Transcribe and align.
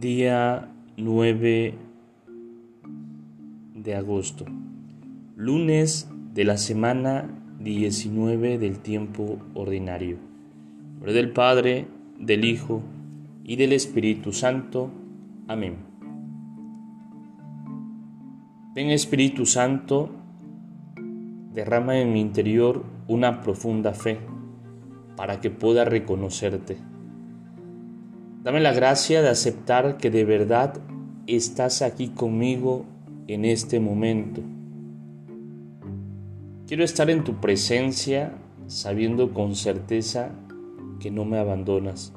Día 0.00 0.66
9 0.96 1.74
de 3.74 3.94
agosto, 3.94 4.46
lunes 5.36 6.08
de 6.32 6.44
la 6.44 6.56
semana 6.56 7.28
19 7.58 8.56
del 8.56 8.78
tiempo 8.78 9.36
ordinario. 9.52 10.16
Nombre 10.94 11.12
del 11.12 11.32
Padre, 11.32 11.86
del 12.18 12.46
Hijo 12.46 12.80
y 13.44 13.56
del 13.56 13.74
Espíritu 13.74 14.32
Santo. 14.32 14.90
Amén. 15.48 15.76
Ven 18.74 18.88
Espíritu 18.88 19.44
Santo, 19.44 20.08
derrama 21.52 21.98
en 21.98 22.14
mi 22.14 22.22
interior 22.22 22.86
una 23.06 23.42
profunda 23.42 23.92
fe 23.92 24.18
para 25.14 25.42
que 25.42 25.50
pueda 25.50 25.84
reconocerte 25.84 26.78
Dame 28.42 28.60
la 28.60 28.72
gracia 28.72 29.20
de 29.20 29.28
aceptar 29.28 29.98
que 29.98 30.10
de 30.10 30.24
verdad 30.24 30.80
estás 31.26 31.82
aquí 31.82 32.08
conmigo 32.08 32.86
en 33.26 33.44
este 33.44 33.80
momento. 33.80 34.40
Quiero 36.66 36.82
estar 36.82 37.10
en 37.10 37.22
tu 37.22 37.38
presencia 37.38 38.32
sabiendo 38.66 39.34
con 39.34 39.54
certeza 39.54 40.30
que 41.00 41.10
no 41.10 41.26
me 41.26 41.38
abandonas. 41.38 42.14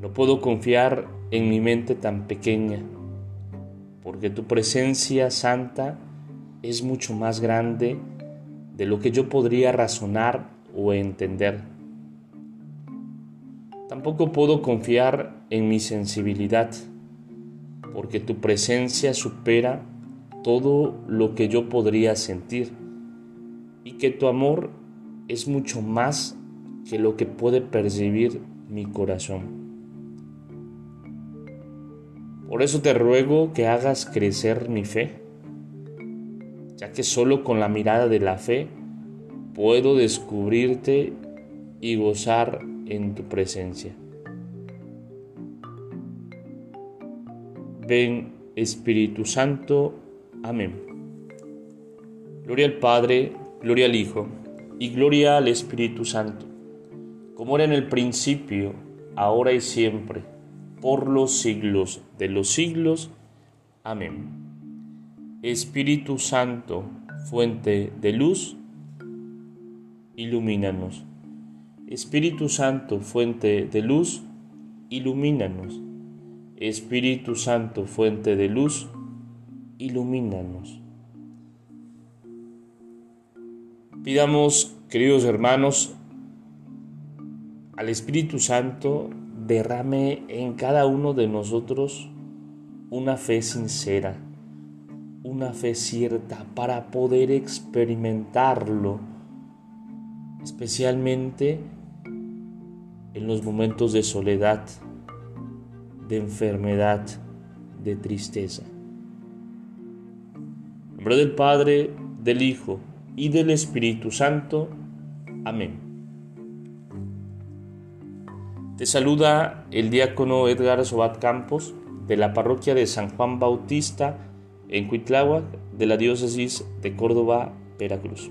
No 0.00 0.12
puedo 0.12 0.40
confiar 0.40 1.08
en 1.32 1.48
mi 1.48 1.60
mente 1.60 1.96
tan 1.96 2.28
pequeña, 2.28 2.80
porque 4.04 4.30
tu 4.30 4.44
presencia 4.44 5.32
santa 5.32 5.98
es 6.62 6.84
mucho 6.84 7.14
más 7.14 7.40
grande 7.40 7.98
de 8.76 8.86
lo 8.86 9.00
que 9.00 9.10
yo 9.10 9.28
podría 9.28 9.72
razonar 9.72 10.50
o 10.72 10.92
entender. 10.92 11.77
Tampoco 13.88 14.32
puedo 14.32 14.60
confiar 14.60 15.46
en 15.48 15.66
mi 15.68 15.80
sensibilidad, 15.80 16.70
porque 17.94 18.20
tu 18.20 18.36
presencia 18.36 19.14
supera 19.14 19.82
todo 20.44 20.94
lo 21.08 21.34
que 21.34 21.48
yo 21.48 21.70
podría 21.70 22.14
sentir 22.14 22.72
y 23.84 23.92
que 23.92 24.10
tu 24.10 24.28
amor 24.28 24.70
es 25.26 25.48
mucho 25.48 25.80
más 25.80 26.38
que 26.88 26.98
lo 26.98 27.16
que 27.16 27.24
puede 27.24 27.62
percibir 27.62 28.42
mi 28.68 28.84
corazón. 28.84 29.56
Por 32.46 32.62
eso 32.62 32.82
te 32.82 32.92
ruego 32.92 33.54
que 33.54 33.66
hagas 33.66 34.04
crecer 34.04 34.68
mi 34.68 34.84
fe, 34.84 35.22
ya 36.76 36.92
que 36.92 37.02
solo 37.02 37.42
con 37.42 37.58
la 37.58 37.68
mirada 37.68 38.06
de 38.06 38.20
la 38.20 38.36
fe 38.36 38.68
puedo 39.54 39.96
descubrirte 39.96 41.14
y 41.80 41.96
gozar 41.96 42.60
en 42.88 43.14
tu 43.14 43.24
presencia. 43.24 43.94
Ven 47.86 48.32
Espíritu 48.56 49.24
Santo. 49.24 49.94
Amén. 50.42 50.72
Gloria 52.44 52.66
al 52.66 52.74
Padre, 52.74 53.32
gloria 53.62 53.86
al 53.86 53.94
Hijo 53.94 54.26
y 54.78 54.90
gloria 54.90 55.36
al 55.36 55.48
Espíritu 55.48 56.04
Santo, 56.04 56.46
como 57.34 57.56
era 57.56 57.64
en 57.64 57.72
el 57.72 57.88
principio, 57.88 58.74
ahora 59.16 59.52
y 59.52 59.60
siempre, 59.60 60.22
por 60.80 61.08
los 61.08 61.40
siglos 61.40 62.02
de 62.18 62.28
los 62.28 62.48
siglos. 62.48 63.10
Amén. 63.82 65.40
Espíritu 65.42 66.18
Santo, 66.18 66.84
fuente 67.28 67.92
de 68.00 68.12
luz, 68.12 68.56
ilumínanos. 70.16 71.07
Espíritu 71.90 72.50
Santo, 72.50 73.00
fuente 73.00 73.66
de 73.66 73.80
luz, 73.80 74.22
ilumínanos. 74.90 75.80
Espíritu 76.58 77.34
Santo, 77.34 77.86
fuente 77.86 78.36
de 78.36 78.46
luz, 78.50 78.86
ilumínanos. 79.78 80.82
Pidamos, 84.04 84.76
queridos 84.90 85.24
hermanos, 85.24 85.96
al 87.78 87.88
Espíritu 87.88 88.38
Santo 88.38 89.08
derrame 89.46 90.24
en 90.28 90.52
cada 90.56 90.84
uno 90.84 91.14
de 91.14 91.26
nosotros 91.26 92.10
una 92.90 93.16
fe 93.16 93.40
sincera, 93.40 94.14
una 95.22 95.54
fe 95.54 95.74
cierta 95.74 96.44
para 96.54 96.90
poder 96.90 97.30
experimentarlo, 97.30 99.00
especialmente 100.48 101.60
en 103.12 103.26
los 103.26 103.42
momentos 103.44 103.92
de 103.92 104.02
soledad, 104.02 104.64
de 106.08 106.16
enfermedad, 106.16 107.04
de 107.84 107.96
tristeza. 107.96 108.62
En 110.32 110.96
nombre 110.96 111.16
del 111.16 111.32
Padre, 111.32 111.90
del 112.22 112.40
Hijo 112.40 112.80
y 113.14 113.28
del 113.28 113.50
Espíritu 113.50 114.10
Santo. 114.10 114.70
Amén. 115.44 115.80
Te 118.78 118.86
saluda 118.86 119.66
el 119.70 119.90
diácono 119.90 120.48
Edgar 120.48 120.82
Sobat 120.86 121.18
Campos 121.18 121.74
de 122.06 122.16
la 122.16 122.32
parroquia 122.32 122.74
de 122.74 122.86
San 122.86 123.10
Juan 123.10 123.38
Bautista 123.38 124.16
en 124.70 124.88
Cuitláhuac 124.88 125.44
de 125.76 125.86
la 125.86 125.98
diócesis 125.98 126.64
de 126.80 126.96
Córdoba, 126.96 127.52
Veracruz. 127.78 128.30